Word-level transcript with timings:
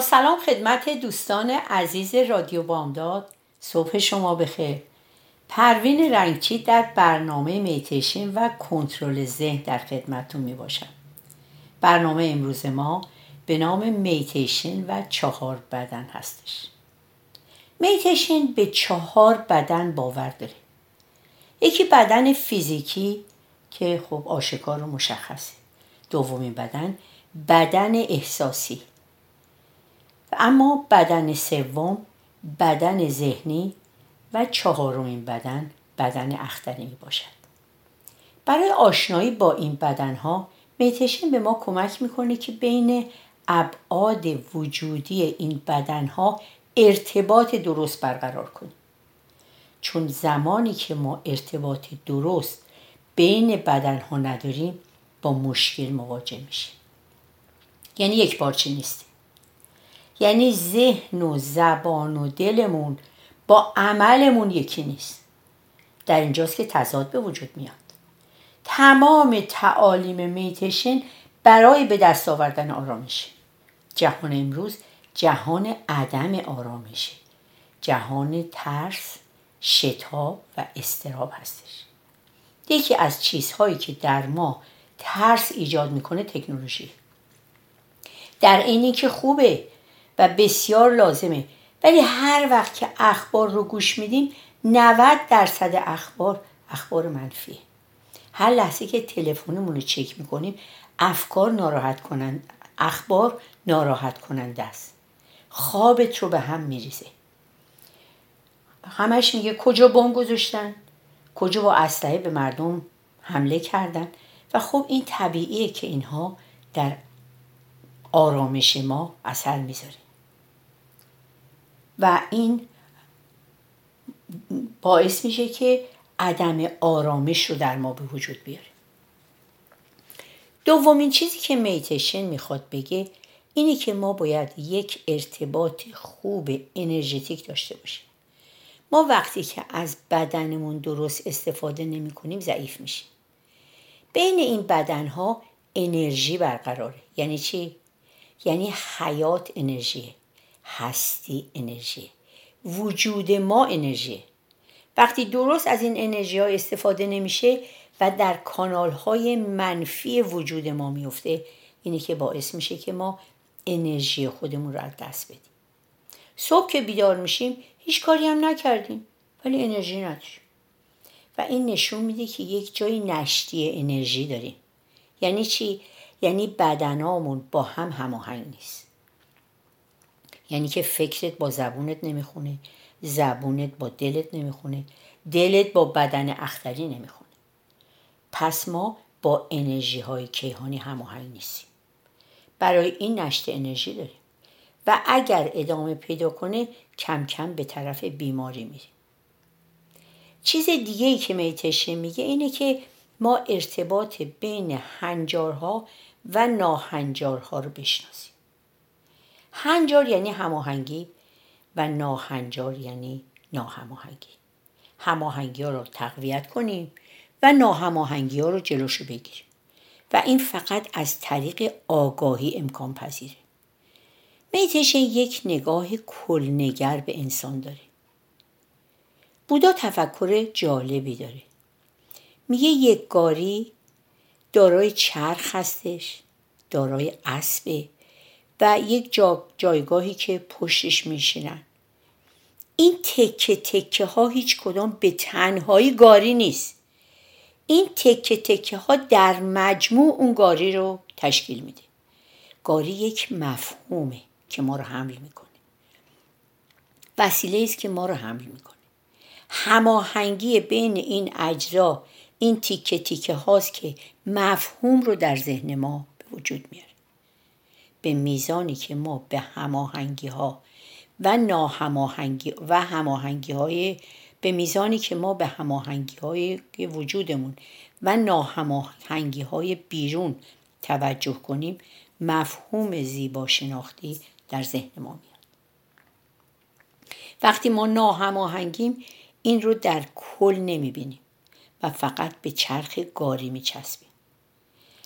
سلام 0.00 0.38
خدمت 0.38 0.88
دوستان 0.88 1.50
عزیز 1.50 2.14
رادیو 2.14 2.62
بامداد. 2.62 3.28
صبح 3.60 3.98
شما 3.98 4.34
بخیر. 4.34 4.82
پروین 5.48 6.12
رنگچی 6.14 6.58
در 6.58 6.82
برنامه 6.94 7.60
میتیشن 7.60 8.34
و 8.34 8.48
کنترل 8.48 9.24
ذهن 9.24 9.56
در 9.56 9.78
خدمتتون 9.78 10.40
می 10.40 10.54
باشم 10.54 10.86
برنامه 11.80 12.24
امروز 12.24 12.66
ما 12.66 13.00
به 13.46 13.58
نام 13.58 13.92
میتیشن 13.92 14.84
و 14.88 15.02
چهار 15.08 15.62
بدن 15.72 16.08
هستش. 16.12 16.68
میتیشن 17.80 18.46
به 18.46 18.66
چهار 18.66 19.34
بدن 19.34 19.92
باور 19.92 20.34
داره. 20.38 20.54
یکی 21.60 21.84
بدن 21.84 22.32
فیزیکی 22.32 23.24
که 23.70 24.02
خب 24.10 24.22
آشکار 24.28 24.82
و 24.82 24.86
مشخصه. 24.86 25.52
دومین 26.10 26.54
بدن 26.54 26.98
بدن 27.48 27.94
احساسی. 27.94 28.82
اما 30.32 30.86
بدن 30.90 31.34
سوم 31.34 31.98
بدن 32.60 33.08
ذهنی 33.08 33.74
و 34.32 34.44
چهارمین 34.44 35.24
بدن 35.24 35.70
بدن 35.98 36.32
اختری 36.32 36.84
می 36.84 36.96
باشد 37.00 37.38
برای 38.44 38.70
آشنایی 38.70 39.30
با 39.30 39.52
این 39.52 39.74
بدنها 39.74 40.48
میتشن 40.78 41.30
به 41.30 41.38
ما 41.38 41.60
کمک 41.64 42.02
می‌کنه 42.02 42.36
که 42.36 42.52
بین 42.52 43.06
ابعاد 43.48 44.54
وجودی 44.54 45.22
این 45.22 45.62
بدنها 45.66 46.40
ارتباط 46.76 47.54
درست 47.54 48.00
برقرار 48.00 48.50
کنیم. 48.50 48.72
چون 49.80 50.08
زمانی 50.08 50.74
که 50.74 50.94
ما 50.94 51.22
ارتباط 51.24 51.86
درست 52.06 52.62
بین 53.16 53.56
بدنها 53.56 54.18
نداریم 54.18 54.78
با 55.22 55.32
مشکل 55.32 55.92
مواجه 55.92 56.38
میشیم. 56.46 56.74
یعنی 57.98 58.16
یک 58.16 58.38
بارچه 58.38 58.70
نیستیم 58.70 59.07
یعنی 60.20 60.52
ذهن 60.52 61.22
و 61.22 61.38
زبان 61.38 62.16
و 62.16 62.28
دلمون 62.28 62.98
با 63.46 63.72
عملمون 63.76 64.50
یکی 64.50 64.82
نیست. 64.82 65.24
در 66.06 66.20
اینجاست 66.20 66.56
که 66.56 66.66
تضاد 66.66 67.10
به 67.10 67.20
وجود 67.20 67.48
میاد. 67.56 67.72
تمام 68.64 69.40
تعالیم 69.48 70.30
میتشن 70.30 71.02
برای 71.42 71.84
به 71.84 71.96
دست 71.96 72.28
آوردن 72.28 72.70
آرامش 72.70 73.30
جهان 73.94 74.32
امروز 74.32 74.76
جهان 75.14 75.76
عدم 75.88 76.34
آرامشه. 76.34 77.12
جهان 77.80 78.44
ترس 78.52 79.18
شتاب 79.60 80.40
و 80.56 80.64
استراب 80.76 81.32
هستش. 81.34 81.84
یکی 82.68 82.94
از 82.94 83.22
چیزهایی 83.22 83.78
که 83.78 83.92
در 83.92 84.26
ما 84.26 84.62
ترس 84.98 85.52
ایجاد 85.52 85.90
می‌کنه 85.90 86.24
تکنولوژی. 86.24 86.90
در 88.40 88.62
اینی 88.62 88.92
که 88.92 89.08
خوبه 89.08 89.64
و 90.18 90.28
بسیار 90.28 90.94
لازمه. 90.94 91.44
ولی 91.84 92.00
هر 92.00 92.48
وقت 92.50 92.74
که 92.74 92.88
اخبار 92.98 93.50
رو 93.50 93.64
گوش 93.64 93.98
میدیم 93.98 94.32
90 94.64 95.18
درصد 95.30 95.82
اخبار 95.86 96.40
اخبار 96.70 97.08
منفیه 97.08 97.58
هر 98.32 98.50
لحظه 98.50 98.86
که 98.86 99.02
تلفنمون 99.02 99.74
رو 99.74 99.80
چک 99.80 100.18
می‌کنیم 100.18 100.54
افکار 100.98 101.50
ناراحت 101.50 102.00
کنند 102.00 102.52
اخبار 102.78 103.40
ناراحت 103.66 104.18
کننده 104.18 104.62
است. 104.62 104.94
خوابت 105.50 106.18
رو 106.18 106.28
به 106.28 106.40
هم 106.40 106.60
میریزه. 106.60 107.06
همش 108.84 109.34
میگه 109.34 109.54
کجا 109.54 109.88
بمب 109.88 110.14
گذاشتن؟ 110.14 110.74
کجا 111.34 111.62
با 111.62 111.74
اسلحه 111.74 112.18
به 112.18 112.30
مردم 112.30 112.82
حمله 113.20 113.60
کردن؟ 113.60 114.08
و 114.54 114.58
خب 114.58 114.86
این 114.88 115.02
طبیعیه 115.06 115.68
که 115.68 115.86
اینها 115.86 116.36
در 116.74 116.96
آرامش 118.12 118.76
ما 118.76 119.14
اثر 119.24 119.58
می‌ذاره. 119.58 120.07
و 121.98 122.20
این 122.30 122.68
باعث 124.82 125.24
میشه 125.24 125.48
که 125.48 125.84
عدم 126.18 126.66
آرامش 126.80 127.50
رو 127.50 127.56
در 127.56 127.76
ما 127.76 127.92
به 127.92 128.04
وجود 128.04 128.36
بیاره. 128.44 128.66
دومین 130.64 131.10
چیزی 131.10 131.38
که 131.38 131.56
میتیشن 131.56 132.22
می‌خواد 132.22 132.64
بگه 132.70 133.08
اینه 133.54 133.76
که 133.76 133.92
ما 133.92 134.12
باید 134.12 134.58
یک 134.58 135.02
ارتباط 135.08 135.82
خوب 135.94 136.50
انرژتیک 136.76 137.46
داشته 137.46 137.76
باشیم. 137.76 138.04
ما 138.92 139.06
وقتی 139.08 139.42
که 139.42 139.64
از 139.70 139.96
بدنمون 140.10 140.78
درست 140.78 141.26
استفاده 141.26 141.84
نمی 141.84 142.10
کنیم 142.10 142.40
ضعیف 142.40 142.80
میشیم. 142.80 143.08
بین 144.12 144.38
این 144.38 144.62
بدنها 144.62 145.42
انرژی 145.76 146.38
برقراره. 146.38 147.02
یعنی 147.16 147.38
چی؟ 147.38 147.76
یعنی 148.44 148.74
حیات 148.98 149.52
انرژیه. 149.56 150.14
هستی 150.76 151.46
انرژی. 151.54 152.10
وجود 152.64 153.32
ما 153.32 153.66
انرژی. 153.66 154.22
وقتی 154.96 155.24
درست 155.24 155.66
از 155.66 155.82
این 155.82 155.94
انرژی 155.96 156.38
ها 156.38 156.46
استفاده 156.46 157.06
نمیشه 157.06 157.60
و 158.00 158.10
در 158.10 158.36
کانال 158.36 158.90
های 158.90 159.36
منفی 159.36 160.22
وجود 160.22 160.68
ما 160.68 160.90
میفته 160.90 161.44
اینه 161.82 161.98
که 161.98 162.14
باعث 162.14 162.54
میشه 162.54 162.78
که 162.78 162.92
ما 162.92 163.18
انرژی 163.66 164.28
خودمون 164.28 164.72
رو 164.72 164.80
از 164.80 164.92
دست 165.00 165.26
بدیم. 165.26 165.40
صبح 166.36 166.70
که 166.70 166.80
بیدار 166.80 167.16
میشیم 167.16 167.56
هیچ 167.78 168.04
کاری 168.04 168.26
هم 168.26 168.44
نکردیم 168.44 169.06
ولی 169.44 169.64
انرژی 169.64 170.00
نداریم 170.00 170.40
و 171.38 171.42
این 171.42 171.66
نشون 171.66 172.00
میده 172.00 172.26
که 172.26 172.42
یک 172.42 172.76
جای 172.76 173.00
نشتی 173.00 173.70
انرژی 173.74 174.26
داریم. 174.26 174.54
یعنی 175.20 175.44
چی؟ 175.44 175.80
یعنی 176.22 176.46
بدنامون 176.46 177.48
با 177.50 177.62
هم 177.62 177.90
هماهنگ 177.90 178.46
نیست. 178.46 178.87
یعنی 180.50 180.68
که 180.68 180.82
فکرت 180.82 181.32
با 181.38 181.50
زبونت 181.50 182.04
نمی‌خونه 182.04 182.58
زبونت 183.02 183.70
با 183.78 183.88
دلت 183.88 184.34
نمی‌خونه 184.34 184.84
دلت 185.32 185.72
با 185.72 185.84
بدن 185.84 186.30
اختری 186.30 186.88
نمی‌خونه. 186.88 187.30
پس 188.32 188.68
ما 188.68 188.96
با 189.22 189.46
انرژی 189.50 190.00
های 190.00 190.26
کیهانی 190.26 190.76
هماهنگ 190.76 191.32
نیستیم. 191.32 191.68
برای 192.58 192.90
این 192.98 193.20
نشت 193.20 193.48
انرژی 193.48 193.94
داریم. 193.94 194.10
و 194.86 195.00
اگر 195.06 195.50
ادامه 195.54 195.94
پیدا 195.94 196.30
کنه 196.30 196.68
کم 196.98 197.26
کم 197.26 197.54
به 197.54 197.64
طرف 197.64 198.04
بیماری 198.04 198.64
میریم. 198.64 198.90
چیز 200.42 200.66
دیگه 200.66 201.06
ای 201.06 201.18
که 201.18 201.34
میتشه 201.34 201.94
میگه 201.94 202.24
اینه 202.24 202.50
که 202.50 202.82
ما 203.20 203.36
ارتباط 203.36 204.22
بین 204.22 204.78
هنجارها 205.00 205.88
و 206.34 206.46
ناهنجارها 206.46 207.60
رو 207.60 207.70
بشناسیم. 207.70 208.32
هنجار 209.52 210.08
یعنی 210.08 210.30
هماهنگی 210.30 211.08
و 211.76 211.88
ناهنجار 211.88 212.78
یعنی 212.78 213.24
ناهماهنگی. 213.52 214.28
هماهنگی 214.98 215.62
ها 215.62 215.70
رو 215.70 215.84
تقویت 215.84 216.50
کنیم 216.50 216.92
و 217.42 217.52
ناهماهنگی 217.52 218.40
ها 218.40 218.50
رو 218.50 218.60
جلوشو 218.60 219.04
بگیریم. 219.04 219.44
و 220.12 220.22
این 220.26 220.38
فقط 220.38 220.88
از 220.92 221.20
طریق 221.20 221.72
آگاهی 221.88 222.56
امکان 222.56 222.94
پذیره. 222.94 223.36
میتشه 224.52 224.98
یک 224.98 225.40
نگاه 225.44 225.96
کلنگر 225.96 227.00
به 227.00 227.18
انسان 227.18 227.60
داره. 227.60 227.78
بودا 229.48 229.72
تفکر 229.72 230.44
جالبی 230.54 231.16
داره. 231.16 231.42
میگه 232.48 232.68
یک 232.68 233.08
گاری 233.08 233.72
دارای 234.52 234.90
چرخ 234.90 235.54
هستش 235.54 236.22
دارای 236.70 237.12
اسبه 237.24 237.88
و 238.60 238.80
یک 238.86 239.12
جا 239.12 239.44
جایگاهی 239.58 240.14
که 240.14 240.38
پشتش 240.38 241.06
میشینن. 241.06 241.62
این 242.76 242.98
تکه 243.02 243.56
تکه 243.56 244.04
ها 244.04 244.28
هیچ 244.28 244.60
کدام 244.60 244.96
به 245.00 245.10
تنهایی 245.10 245.90
گاری 245.90 246.34
نیست. 246.34 246.74
این 247.66 247.88
تکه 247.96 248.36
تکه 248.36 248.76
ها 248.76 248.96
در 248.96 249.40
مجموع 249.40 250.14
اون 250.14 250.34
گاری 250.34 250.72
رو 250.72 250.98
تشکیل 251.16 251.60
میده. 251.60 251.82
گاری 252.64 252.90
یک 252.90 253.32
مفهومه 253.32 254.20
که 254.48 254.62
ما 254.62 254.76
رو 254.76 254.84
حمل 254.84 255.16
می‌کنه. 255.16 255.48
وسیله 257.18 257.62
است 257.62 257.78
که 257.78 257.88
ما 257.88 258.06
رو 258.06 258.14
حمل 258.14 258.42
می‌کنه. 258.42 258.74
هماهنگی 259.48 260.60
بین 260.60 260.96
این 260.96 261.32
اجزا 261.36 262.02
این 262.38 262.60
تیکه 262.60 262.98
تیکه 262.98 263.34
هاست 263.34 263.74
که 263.74 263.94
مفهوم 264.26 265.00
رو 265.00 265.16
در 265.16 265.36
ذهن 265.36 265.74
ما 265.74 266.06
به 266.18 266.24
وجود 266.36 266.64
میاره. 266.70 266.87
به 268.02 268.14
میزانی 268.14 268.74
که 268.74 268.94
ما 268.94 269.26
به 269.28 269.38
هماهنگی 269.38 270.28
ها 270.28 270.62
و 271.20 271.36
ناهماهنگی 271.36 272.54
و 272.68 272.80
هماهنگی 272.80 273.52
های 273.52 273.96
به 274.40 274.52
میزانی 274.52 274.98
که 274.98 275.14
ما 275.14 275.34
به 275.34 275.46
هماهنگی 275.46 276.16
های 276.16 276.60
وجودمون 276.78 277.56
و 278.02 278.16
ناهماهنگی 278.16 279.42
های 279.42 279.74
بیرون 279.74 280.36
توجه 280.82 281.32
کنیم 281.32 281.78
مفهوم 282.20 283.02
زیبا 283.02 283.46
شناختی 283.46 284.20
در 284.48 284.62
ذهن 284.62 284.90
ما 284.96 285.10
میاد. 285.10 285.38
وقتی 287.42 287.68
ما 287.68 287.86
ناهماهنگیم 287.86 289.04
این 289.42 289.62
رو 289.62 289.74
در 289.74 290.04
کل 290.14 290.54
نمی‌بینیم 290.58 291.20
و 291.82 291.90
فقط 291.90 292.34
به 292.42 292.50
چرخ 292.50 292.98
گاری 293.14 293.50
میچسبیم. 293.50 294.08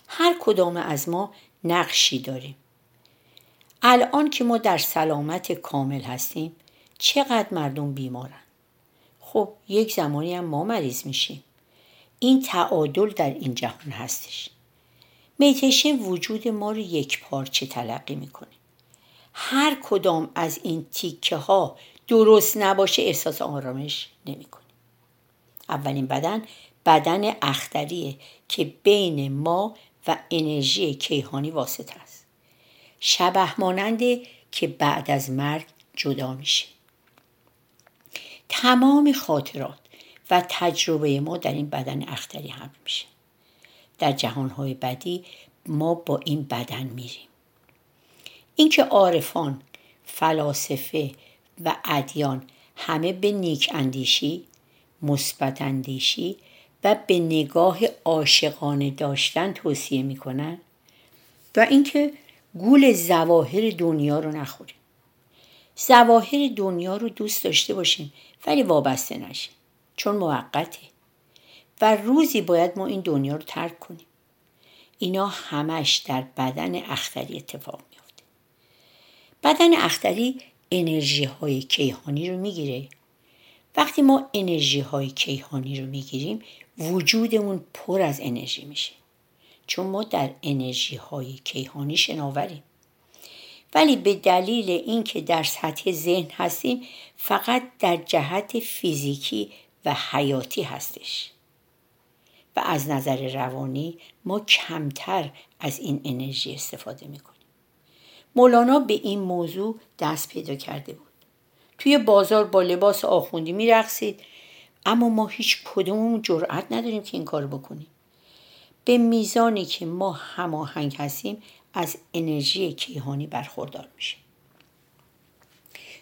هر 0.08 0.36
کدام 0.40 0.76
از 0.76 1.08
ما 1.08 1.34
نقشی 1.64 2.18
داریم. 2.18 2.56
الان 3.84 4.31
که 4.31 4.44
ما 4.44 4.58
در 4.58 4.79
سلامت 4.79 5.52
کامل 5.52 6.00
هستیم 6.00 6.56
چقدر 6.99 7.46
مردم 7.50 7.93
بیمارن؟ 7.93 8.43
خب 9.20 9.52
یک 9.69 9.94
زمانی 9.94 10.34
هم 10.34 10.44
ما 10.44 10.64
مریض 10.64 11.06
میشیم. 11.06 11.44
این 12.19 12.43
تعادل 12.43 13.11
در 13.11 13.34
این 13.34 13.55
جهان 13.55 13.93
هستش. 13.93 14.49
میتیشن 15.38 15.99
وجود 15.99 16.49
ما 16.49 16.73
رو 16.73 16.79
یک 16.79 17.20
پارچه 17.20 17.67
تلقی 17.67 18.14
می‌کنه. 18.14 18.49
هر 19.32 19.76
کدام 19.82 20.31
از 20.34 20.61
این 20.62 20.87
تیکه 20.93 21.37
ها 21.37 21.76
درست 22.08 22.56
نباشه 22.56 23.02
احساس 23.02 23.43
آرامش 23.43 24.08
نمی‌کنه. 24.26 24.62
اولین 25.69 26.06
بدن 26.06 26.43
بدن 26.87 27.37
اختریه 27.43 28.17
که 28.49 28.75
بین 28.82 29.32
ما 29.32 29.75
و 30.06 30.19
انرژی 30.31 30.94
کیهانی 30.94 31.50
واسط 31.50 31.90
است 31.96 32.01
شبه 33.04 33.60
ماننده 33.60 34.22
که 34.52 34.66
بعد 34.66 35.10
از 35.10 35.31
مرگ 35.31 35.64
جدا 35.96 36.34
میشه. 36.34 36.66
تمام 38.49 39.12
خاطرات 39.12 39.78
و 40.31 40.43
تجربه 40.49 41.20
ما 41.20 41.37
در 41.37 41.52
این 41.52 41.70
بدن 41.70 42.08
اختری 42.08 42.49
هم 42.49 42.70
میشه. 42.84 43.06
در 43.99 44.12
جهانهای 44.12 44.75
بدی 44.75 45.25
ما 45.66 45.94
با 45.94 46.20
این 46.25 46.43
بدن 46.43 46.82
میریم. 46.82 47.28
اینکه 48.56 48.84
عارفان 48.84 49.62
فلاسفه 50.05 51.10
و 51.64 51.76
ادیان 51.84 52.46
همه 52.76 53.12
به 53.12 53.32
نیک 53.32 53.70
اندیشی 53.75 54.44
مثبت 55.02 55.62
اندیشی 55.62 56.37
و 56.84 56.96
به 57.06 57.19
نگاه 57.19 57.78
عاشقانه 58.05 58.90
داشتن 58.90 59.52
توصیه 59.52 60.02
می‌کنن 60.02 60.58
و 61.56 61.66
اینکه 61.70 62.12
گول 62.58 62.93
زواهر 62.93 63.70
دنیا 63.70 64.20
رو 64.20 64.32
نخوریم. 64.32 64.76
زواهر 65.76 66.49
دنیا 66.56 66.96
رو 66.96 67.08
دوست 67.08 67.44
داشته 67.44 67.75
باشیم 67.75 68.12
ولی 68.46 68.62
وابسته 68.62 69.16
نشیم. 69.19 69.52
چون 69.96 70.16
موقته. 70.16 70.78
و 71.81 71.96
روزی 71.96 72.40
باید 72.40 72.78
ما 72.78 72.87
این 72.87 73.00
دنیا 73.00 73.37
رو 73.37 73.43
ترک 73.43 73.78
کنیم. 73.78 74.06
اینا 74.99 75.26
همش 75.26 75.96
در 75.96 76.25
بدن 76.37 76.75
اختری 76.75 77.37
اتفاق 77.37 77.81
میافته. 77.90 78.22
بدن 79.43 79.75
اختری 79.75 80.40
انرژی 80.70 81.25
های 81.25 81.60
کیهانی 81.60 82.31
رو 82.31 82.37
می‌گیره. 82.37 82.88
وقتی 83.76 84.02
ما 84.02 84.31
انرژی 84.34 84.81
های 84.81 85.10
کیهانی 85.10 85.81
رو 85.81 85.87
می‌گیریم 85.87 86.43
وجودمون 86.78 87.64
پر 87.75 88.00
از 88.00 88.20
انرژی 88.22 88.64
میشه. 88.64 88.93
چون 89.66 89.86
ما 89.86 90.02
در 90.02 90.30
انرژی 90.42 90.96
های 90.96 91.32
کیهانی 91.32 91.96
شناوریم. 91.96 92.62
ولی 93.74 93.96
به 93.96 94.14
دلیل 94.14 94.70
اینکه 94.70 95.20
در 95.20 95.42
سطح 95.42 95.92
ذهن 95.92 96.30
هستیم 96.36 96.82
فقط 97.16 97.62
در 97.78 97.96
جهت 97.96 98.58
فیزیکی 98.58 99.50
و 99.84 99.94
حیاتی 100.10 100.62
هستش. 100.62 101.30
و 102.56 102.60
از 102.60 102.88
نظر 102.88 103.28
روانی 103.28 103.98
ما 104.24 104.40
کمتر 104.40 105.30
از 105.60 105.80
این 105.80 106.00
انرژی 106.04 106.54
استفاده 106.54 107.06
می‌کنیم. 107.06 107.32
مولانا 108.36 108.78
به 108.78 108.94
این 108.94 109.20
موضوع 109.20 109.78
دست 109.98 110.28
پیدا 110.28 110.54
کرده 110.54 110.92
بود. 110.92 111.06
توی 111.78 111.98
بازار 111.98 112.44
با 112.44 112.62
لباس 112.62 113.04
آخوندی 113.04 113.52
میرقصید 113.52 114.20
اما 114.86 115.08
ما 115.08 115.26
هیچ 115.26 115.62
کدوممون 115.64 116.22
جرأت 116.22 116.66
نداریم 116.70 117.02
که 117.02 117.16
این 117.16 117.24
کار 117.24 117.46
بکنیم. 117.46 117.86
به 118.84 118.99
میزانی 118.99 119.64
که 119.64 119.87
ما 119.87 120.12
هماهنگ 120.12 120.96
هستیم 120.99 121.43
از 121.75 121.96
انرژی 122.14 122.73
کیهانی 122.73 123.26
برخوردار 123.26 123.88
میشیم. 123.96 124.19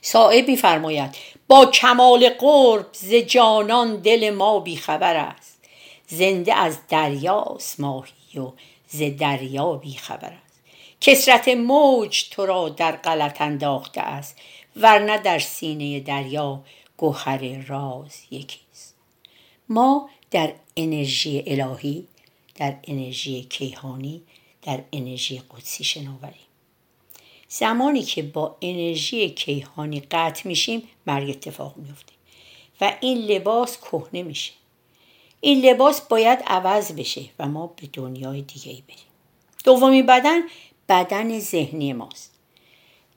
صاحب 0.03 0.49
میفرماید 0.49 1.17
با 1.49 1.67
کمال 1.67 2.29
قرب 2.29 2.87
ز 2.93 3.15
جانان 3.15 3.97
دل 3.97 4.31
ما 4.31 4.61
بیخبر 4.61 5.17
است. 5.17 5.59
زنده 6.07 6.55
از 6.55 6.79
دریاست 6.89 7.81
ماهی 7.81 8.39
و 8.39 8.53
ز 8.89 9.03
دریا 9.19 9.73
بیخبر 9.73 10.33
است. 10.45 10.51
کسرت 11.01 11.49
موج 11.49 12.29
تو 12.31 12.47
را 12.47 12.69
در 12.69 12.93
غلط 12.93 13.41
انداخته 13.41 14.01
است 14.01 14.37
ورنه 14.77 15.19
در 15.19 15.39
سینه 15.39 16.01
دریا 16.01 16.61
گوهر 16.97 17.67
راز 17.67 18.23
یکیست 18.31 18.95
ما 19.69 20.09
در 20.31 20.53
انرژی 20.77 21.45
الهی 21.47 22.07
در 22.61 22.77
انرژی 22.85 23.43
کیهانی 23.43 24.23
در 24.63 24.81
انرژی 24.93 25.43
قدسی 25.51 25.85
شناوریم 25.85 26.47
زمانی 27.49 28.03
که 28.03 28.23
با 28.23 28.57
انرژی 28.61 29.31
کیهانی 29.31 30.01
قطع 30.01 30.49
میشیم 30.49 30.83
مرگ 31.07 31.31
اتفاق 31.31 31.77
میفته 31.77 32.13
و 32.81 32.97
این 33.01 33.19
لباس 33.19 33.79
کهنه 33.79 34.23
میشه. 34.23 34.53
این 35.41 35.65
لباس 35.67 36.01
باید 36.01 36.39
عوض 36.47 36.93
بشه 36.93 37.25
و 37.39 37.49
ما 37.49 37.67
به 37.67 37.87
دنیای 37.93 38.43
دیگه 38.43 38.73
ای 38.73 38.83
بریم. 38.89 39.07
دومی 39.65 40.03
بدن 40.03 40.41
بدن 40.89 41.39
ذهنی 41.39 41.93
ماست. 41.93 42.33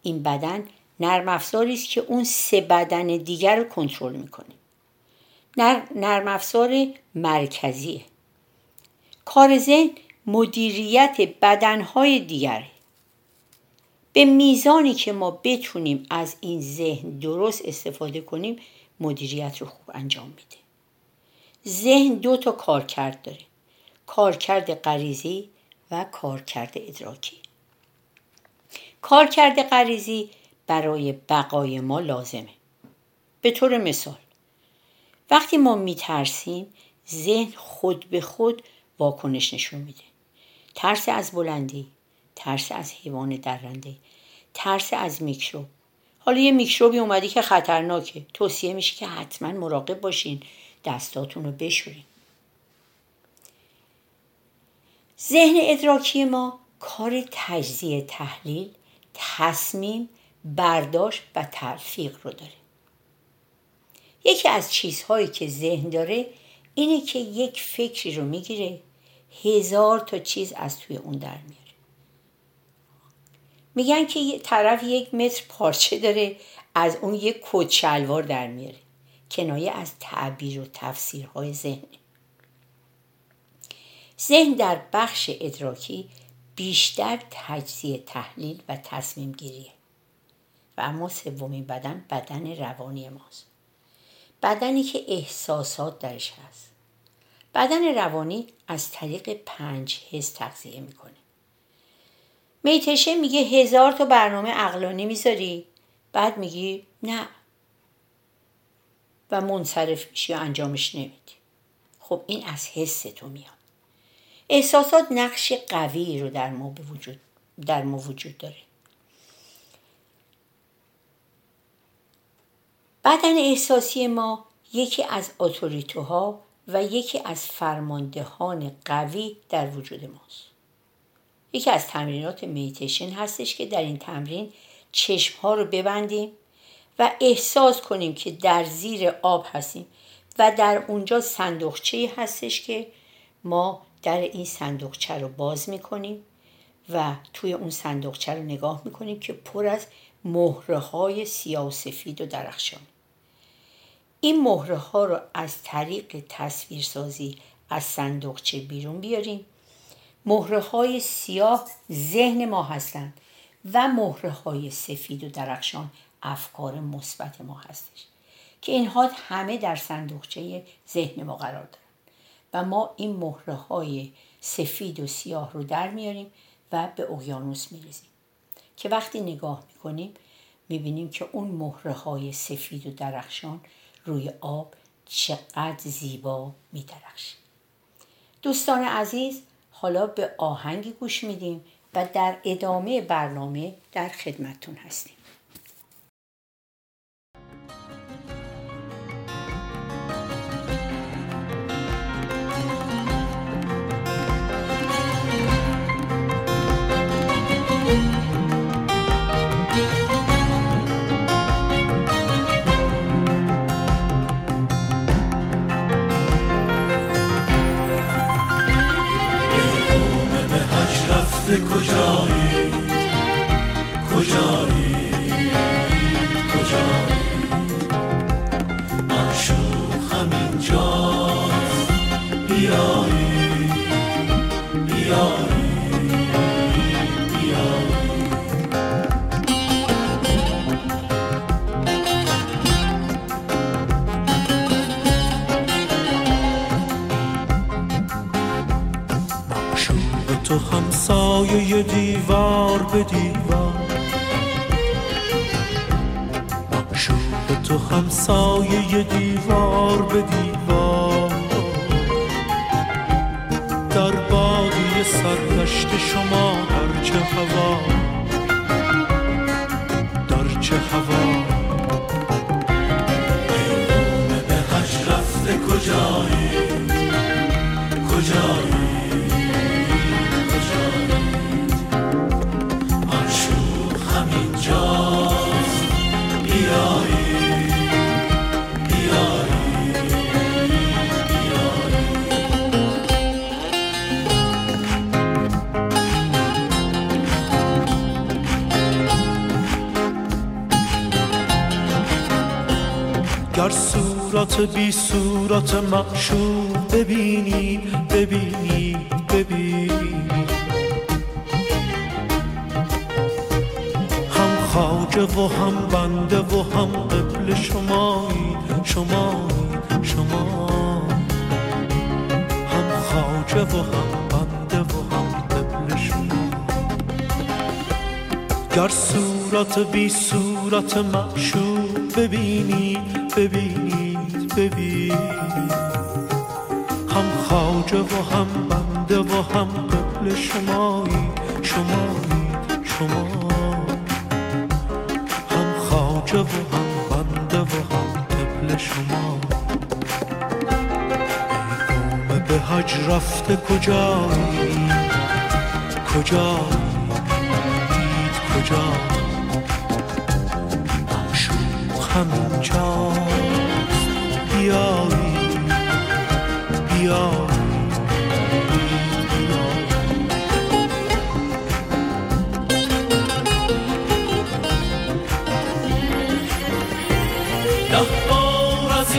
این 0.03 0.23
بدن 0.23 0.67
نرم 0.99 1.29
افزاری 1.29 1.73
است 1.73 1.89
که 1.89 2.01
اون 2.01 2.23
سه 2.23 2.61
بدن 2.61 3.07
دیگر 3.07 3.55
رو 3.55 3.63
کنترل 3.63 4.15
می‌کنه. 4.15 4.55
نرم 5.95 6.27
افزار 6.27 6.87
مرکزیه. 7.15 8.01
کار 9.25 9.57
ذهن 9.57 9.89
مدیریت 10.25 11.17
بدنهای 11.41 12.19
دیگره 12.19 12.67
به 14.13 14.25
میزانی 14.25 14.93
که 14.93 15.13
ما 15.13 15.31
بتونیم 15.31 16.05
از 16.09 16.36
این 16.41 16.62
ذهن 16.62 17.09
درست 17.19 17.62
استفاده 17.65 18.21
کنیم 18.21 18.59
مدیریت 19.00 19.57
رو 19.57 19.67
خوب 19.67 19.95
انجام 19.95 20.27
میده. 20.27 20.57
ذهن 21.67 22.13
دو 22.13 22.38
تا 22.38 22.51
کارکرد 22.51 23.21
داره 23.21 23.39
کارکرد 24.05 24.74
غریزی 24.74 25.50
و 25.91 26.05
کارکرد 26.12 26.71
ادراکی. 26.75 27.38
کارکرد 29.01 29.69
غریزی 29.69 30.29
برای 30.67 31.12
بقای 31.12 31.79
ما 31.79 32.00
لازمه. 32.00 32.50
به 33.41 33.51
طور 33.51 33.77
مثال 33.77 34.17
وقتی 35.31 35.57
ما 35.57 35.75
میترسیم 35.75 36.74
ذهن 37.09 37.51
خود 37.55 38.05
به 38.09 38.21
خود 38.21 38.63
واکنش 39.00 39.53
نشون 39.53 39.81
میده. 39.81 40.03
ترس 40.75 41.09
از 41.09 41.31
بلندی 41.31 41.88
ترس 42.35 42.71
از 42.71 42.93
حیوان 42.93 43.29
درنده 43.29 43.95
ترس 44.53 44.93
از 44.93 45.23
میکروب. 45.23 45.65
حالا 46.19 46.39
یه 46.39 46.51
میکروبی 46.51 46.97
اومدی 46.97 47.27
که 47.27 47.41
خطرناکه. 47.41 48.25
توصیه 48.33 48.73
میشه 48.73 48.95
که 48.95 49.07
حتما 49.07 49.51
مراقب 49.51 50.01
باشین 50.01 50.43
دستاتون 50.85 51.43
رو 51.45 51.51
بشورین. 51.51 52.03
ذهن 55.19 55.55
ادراکی 55.62 56.25
ما 56.25 56.59
کار 56.79 57.23
تجزیه 57.31 58.01
تحلیل 58.01 58.69
تصمیم 59.13 60.09
برداشت 60.45 61.21
و 61.35 61.43
تلفیق 61.51 62.17
رو 62.23 62.31
داره. 62.31 62.51
یکی 64.25 64.50
از 64.50 64.73
چیزهایی 64.73 65.27
که 65.27 65.47
ذهن 65.47 65.89
داره 65.89 66.25
اینه 66.75 67.01
که 67.01 67.20
یک 67.20 67.62
فکری 67.62 68.15
رو 68.15 68.25
می‌گیره 68.25 68.80
هزار 69.44 70.00
تا 70.00 70.20
چیز 70.20 70.53
از 70.53 70.80
توی 70.80 70.98
اون 70.98 71.18
در 71.18 71.38
میاره. 71.38 71.74
میگن 73.75 74.06
که 74.06 74.20
یه 74.20 74.39
طرف 74.39 74.84
یک 74.84 75.13
متر 75.13 75.44
پارچه 75.50 76.00
داره 76.00 76.36
از 76.75 76.96
اون 76.96 77.13
یک 77.13 77.42
کت 77.51 77.70
شلوار 77.70 78.24
در 78.24 78.48
میاره. 78.48 78.75
کنایه 79.32 79.72
از 79.72 79.92
تعبیر 80.00 80.62
و 80.62 80.65
تفسیرهای 80.74 81.53
ذهن. 81.53 81.88
ذهن 84.22 84.53
در 84.53 84.82
بخش 84.94 85.30
ادراکی 85.34 86.10
بیشتر 86.56 87.20
تجزیه 87.32 87.98
تحلیل 87.98 88.62
و 88.68 88.77
تصمیم 88.77 89.32
گیریه. 89.32 89.72
و 90.77 90.82
اما 90.82 91.10
سومین 91.10 91.65
بدن 91.65 92.06
بدن 92.10 92.56
روانی 92.56 93.10
ماست. 93.10 93.52
بدنی 94.43 94.83
که 94.83 95.05
احساسات 95.07 96.00
درش 96.00 96.31
هست. 96.31 96.69
بدن 97.55 97.95
روانی 97.95 98.47
از 98.67 98.91
طریق 98.91 99.33
پنج 99.33 100.00
حس 100.12 100.31
تغذیه 100.31 100.79
می‌کنه. 100.79 101.13
میتشه 102.63 103.15
میگه 103.15 103.39
هزار 103.39 103.91
تا 103.91 104.05
برنامه 104.05 104.51
عقلانی 104.51 105.05
می‌ذاری 105.05 105.65
بعد 106.12 106.38
میگی 106.38 106.88
نه. 107.03 107.27
و 109.31 109.41
منصرف 109.41 110.09
میشی 110.09 110.33
و 110.33 110.38
انجامش 110.38 110.95
نمیدی. 110.95 111.33
خب 112.00 112.23
این 112.27 112.45
از 112.45 112.67
حس 112.67 113.01
تو 113.01 113.27
میاد. 113.27 113.53
احساسات 114.50 115.07
نقش 115.12 115.53
قوی 115.53 116.19
رو 116.19 116.29
در 116.29 116.50
ما, 116.50 116.75
وجود 116.91 117.19
در 117.65 117.83
ما 117.83 117.97
وجود 117.97 118.38
داره. 118.38 118.55
بدن 123.05 123.38
احساسی 123.38 124.07
ما 124.07 124.45
یکی 124.74 125.03
از 125.03 125.31
اتوریتوها 125.39 126.39
و 126.67 126.83
یکی 126.83 127.19
از 127.25 127.45
فرماندهان 127.45 128.72
قوی 128.86 129.38
در 129.50 129.69
وجود 129.69 130.05
ماست. 130.05 130.43
یکی 131.53 131.69
از 131.69 131.88
تمرینات 131.88 132.43
میتیشن 132.43 133.10
هستش 133.10 133.55
که 133.55 133.65
در 133.65 133.81
این 133.81 133.98
تمرین 133.98 134.53
چشم 134.91 135.39
ها 135.41 135.53
رو 135.53 135.65
ببندیم 135.65 136.31
و 137.00 137.12
احساس 137.22 137.81
کنیم 137.81 138.15
که 138.15 138.31
در 138.31 138.63
زیر 138.63 139.10
آب 139.22 139.45
هستیم 139.51 139.86
و 140.39 140.51
در 140.57 140.83
اونجا 140.88 141.22
صندوقچه 141.22 142.12
هستش 142.17 142.62
که 142.62 142.88
ما 143.43 143.81
در 144.03 144.17
این 144.17 144.45
صندوقچه 144.45 145.13
رو 145.13 145.27
باز 145.27 145.69
می‌کنیم 145.69 146.25
و 146.89 147.15
توی 147.33 147.53
اون 147.53 147.69
صندوقچه 147.69 148.33
رو 148.33 148.43
نگاه 148.43 148.81
می‌کنیم 148.86 149.19
که 149.19 149.33
پر 149.33 149.67
از 149.67 149.88
مهره 150.25 150.77
های 150.77 151.25
سیاه 151.25 151.67
و 151.67 151.72
سفید 151.72 152.22
و 152.22 152.25
درخشان. 152.25 152.81
این 154.24 154.44
مهره 154.44 154.77
ها 154.77 155.06
رو 155.06 155.20
از 155.34 155.63
طریق 155.63 156.24
تصویرسازی 156.30 157.38
از 157.70 157.84
صندوقچه 157.84 158.60
بیرون 158.60 159.00
بیاریم. 159.00 159.46
مهره 160.25 160.60
های 160.60 161.00
سیاه 161.00 161.68
ذهن 161.92 162.46
ما 162.46 162.63
هستند 162.63 163.22
و 163.74 163.88
مهره 163.88 164.30
های 164.30 164.72
سفید 164.72 165.24
و 165.24 165.30
درخشان 165.30 165.92
افکار 166.24 166.80
مثبت 166.80 167.42
ما 167.42 167.53
هستش 167.53 168.06
که 168.62 168.72
اینها 168.72 169.10
همه 169.13 169.58
در 169.58 169.75
صندوقچه 169.75 170.63
ذهن 170.89 171.24
ما 171.24 171.36
قرار 171.36 171.63
دارن. 171.63 171.84
و 172.53 172.70
ما 172.70 172.94
این 172.98 173.15
مهره 173.15 173.53
های 173.53 174.12
سفید 174.42 175.00
و 175.00 175.08
سیاه 175.08 175.53
رو 175.53 175.63
در 175.63 175.89
میاریم 175.89 176.32
و 176.72 176.88
به 176.96 177.12
اقیانوس 177.12 177.72
میریزیم 177.72 178.10
که 178.77 178.89
وقتی 178.89 179.22
نگاه 179.22 179.63
می‌کنیم 179.74 180.13
می‌بینیم 180.70 181.10
که 181.10 181.30
اون 181.32 181.48
مهره 181.48 181.94
های 181.94 182.32
سفید 182.32 182.88
و 182.88 182.92
درخشان 182.92 183.62
روی 184.05 184.31
آب 184.41 184.74
چقدر 185.05 185.77
زیبا 185.77 186.51
میدرخشه 186.72 187.36
دوستان 188.41 188.83
عزیز 188.83 189.41
حالا 189.72 190.07
به 190.07 190.36
آهنگی 190.38 190.91
گوش 190.91 191.24
میدیم 191.24 191.65
و 191.93 192.07
در 192.13 192.38
ادامه 192.43 193.01
برنامه 193.01 193.74
در 193.91 194.10
خدمتتون 194.10 194.75
هستیم. 194.75 195.15
کجایی؟ 221.57 222.72
کجایی؟ 224.10 224.95
کجایی؟ 226.53 227.24
معشوق 229.10 230.13
همینجاست 230.13 231.91
بیایی 232.48 233.02
دیوار 253.03 253.74
معشوق 256.72 257.62
تو 257.63 257.77
همسایه 257.77 259.03
دیوار 259.03 259.32
صورت 304.53 304.75
بی 304.75 304.91
صورت 304.91 305.75
معشوق 305.75 306.91
ببینی 306.93 307.77
ببینی 308.10 308.98
ببینی. 309.29 309.89
هم 314.29 314.55
خواجه 314.74 315.22
و 315.22 315.48
هم 315.48 315.88
بنده 315.88 316.39
و 316.39 316.62
هم 316.62 316.91
قبل 316.91 317.53
شمایی 317.55 318.57
شمایی 318.83 320.03
شما 320.03 320.67
هم 322.69 323.01
خواجه 323.10 323.63
و 323.63 323.81
هم 323.81 324.27
بنده 324.29 324.79
و 324.79 325.15
هم 325.15 325.48
قبل 325.50 325.98
شما 325.98 326.43
گر 328.75 328.89
صورت 328.89 329.79
بی 329.79 330.10
صورت 330.10 330.98
معشوق 330.98 332.17
ببینی 332.17 332.98
ببینید 333.38 333.92
ببینید 334.57 335.74
هم 337.10 337.29
خواجه 337.48 338.00
و 338.00 338.36
هم 338.36 338.48
بنده 338.69 339.19
و 339.19 339.41
هم 339.41 339.67
قبل 339.67 340.36
شمایی. 340.36 341.29
شمایی 341.63 342.51
شما 342.83 343.50
هم 345.50 345.74
خواجه 345.89 346.39
و 346.39 346.41
هم 346.41 346.88
بنده 347.10 347.60
و 347.60 347.62
هم 347.62 348.25
قبل 348.29 348.77
شما 348.77 349.39
ای 352.29 352.39
به 352.39 352.60
حج 352.60 352.93
رفته 353.10 353.55
کجایی؟ 353.55 354.91
کجایی؟ 356.13 356.93
دید 357.89 358.36
کجا 358.53 358.83
معشوق 361.10 362.10
همینجاست 362.15 363.12
بیایی 364.63 365.58
بیایی 366.89 367.48
بیایی 369.29 369.84
ده 377.91 378.00
بار 378.29 379.00
از 379.00 379.15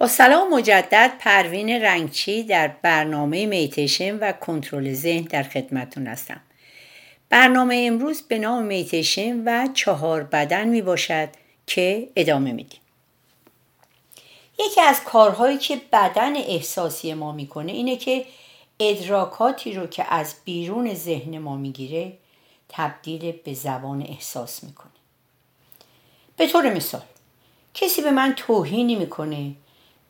با 0.00 0.06
سلام 0.06 0.54
مجدد 0.54 1.12
پروین 1.18 1.70
رنگچی 1.70 2.42
در 2.42 2.68
برنامه 2.68 3.46
میتیشن 3.46 4.18
و 4.18 4.32
کنترل 4.32 4.92
ذهن 4.92 5.22
در 5.22 5.42
خدمتون 5.42 6.06
هستم. 6.06 6.40
برنامه 7.28 7.84
امروز 7.88 8.22
به 8.22 8.38
نام 8.38 8.62
میتیشن 8.62 9.42
و 9.44 9.68
چهار 9.74 10.22
بدن 10.22 10.68
می 10.68 10.82
باشد 10.82 11.28
که 11.66 12.08
ادامه 12.16 12.52
میدیم 12.52 12.80
یکی 14.58 14.80
از 14.80 15.04
کارهایی 15.04 15.58
که 15.58 15.80
بدن 15.92 16.36
احساسی 16.36 17.14
ما 17.14 17.32
می‌کنه 17.32 17.72
اینه 17.72 17.96
که 17.96 18.24
ادراکاتی 18.80 19.72
رو 19.72 19.86
که 19.86 20.14
از 20.14 20.34
بیرون 20.44 20.94
ذهن 20.94 21.38
ما 21.38 21.56
می‌گیره 21.56 22.12
تبدیل 22.68 23.32
به 23.32 23.54
زبان 23.54 24.02
احساس 24.02 24.64
می‌کنه 24.64 24.90
به 26.36 26.46
طور 26.46 26.74
مثال 26.74 27.02
کسی 27.74 28.02
به 28.02 28.10
من 28.10 28.34
توهینی 28.36 28.94
می‌کنه 28.94 29.52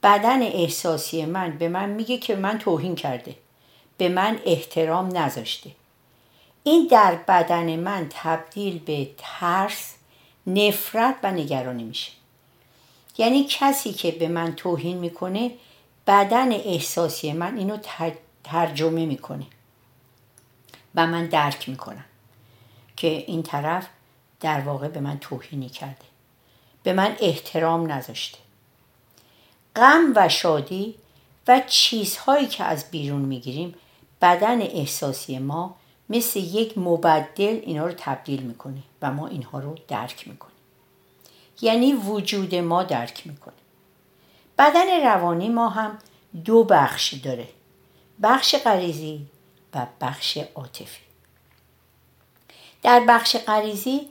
بدن 0.02 0.42
احساسی 0.42 1.24
من 1.24 1.58
به 1.58 1.68
من 1.68 1.88
میگه 1.88 2.18
که 2.18 2.36
من 2.36 2.58
توهین 2.58 2.94
کرده. 2.94 3.36
به 3.98 4.08
من 4.08 4.40
احترام 4.46 5.16
نذاشته. 5.16 5.70
این 6.64 6.86
در 6.90 7.14
بدن 7.14 7.76
من 7.76 8.06
تبدیل 8.10 8.78
به 8.78 9.10
ترس 9.18 9.94
نفرت 10.46 11.16
و 11.22 11.32
نگرانی 11.32 11.84
میشه. 11.84 12.12
یعنی 13.18 13.46
کسی 13.48 13.92
که 13.92 14.10
به 14.10 14.28
من 14.28 14.54
توهین 14.54 14.98
می‌کنه 14.98 15.50
بدن 16.06 16.52
احساسی 16.52 17.32
من 17.32 17.58
اینو 17.58 17.78
ترجمه 18.44 19.06
می‌کنه. 19.06 19.46
و 20.94 21.06
من 21.06 21.26
درک 21.26 21.68
می‌کنم 21.68 22.04
که 22.96 23.08
این 23.08 23.42
طرف 23.42 23.86
در 24.40 24.60
واقع 24.60 24.88
به 24.88 25.00
من 25.00 25.18
توهینی 25.18 25.68
کرده. 25.68 26.04
به 26.82 26.92
من 26.92 27.16
احترام 27.20 27.92
نذاشته. 27.92 28.38
غم 29.76 30.12
و 30.16 30.28
شادی 30.28 30.94
و 31.48 31.62
چیزهایی 31.66 32.46
که 32.46 32.64
از 32.64 32.90
بیرون 32.90 33.20
می‌گیریم 33.20 33.74
بدن 34.22 34.62
احساسی 34.62 35.38
ما 35.38 35.76
مثل 36.08 36.38
یک 36.40 36.78
مبدل 36.78 37.60
اینا 37.62 37.86
رو 37.86 37.92
تبدیل 37.98 38.42
می‌کنه 38.42 38.82
و 39.02 39.12
ما 39.12 39.26
اینها 39.26 39.58
رو 39.58 39.76
درک 39.88 40.28
می‌کنیم. 40.28 40.54
یعنی 41.60 41.92
وجود 41.92 42.54
ما 42.54 42.82
درک 42.82 43.26
می‌کنه. 43.26 43.54
بدن 44.58 45.04
روانی 45.04 45.48
ما 45.48 45.68
هم 45.68 45.98
دو 46.44 46.64
بخش 46.64 47.14
داره 47.14 47.48
بخش 48.22 48.54
غریزی 48.54 49.26
و 49.74 49.86
بخش 50.00 50.38
عاطفی. 50.54 51.02
در 52.82 53.00
بخش 53.08 53.36
غریزی 53.36 54.08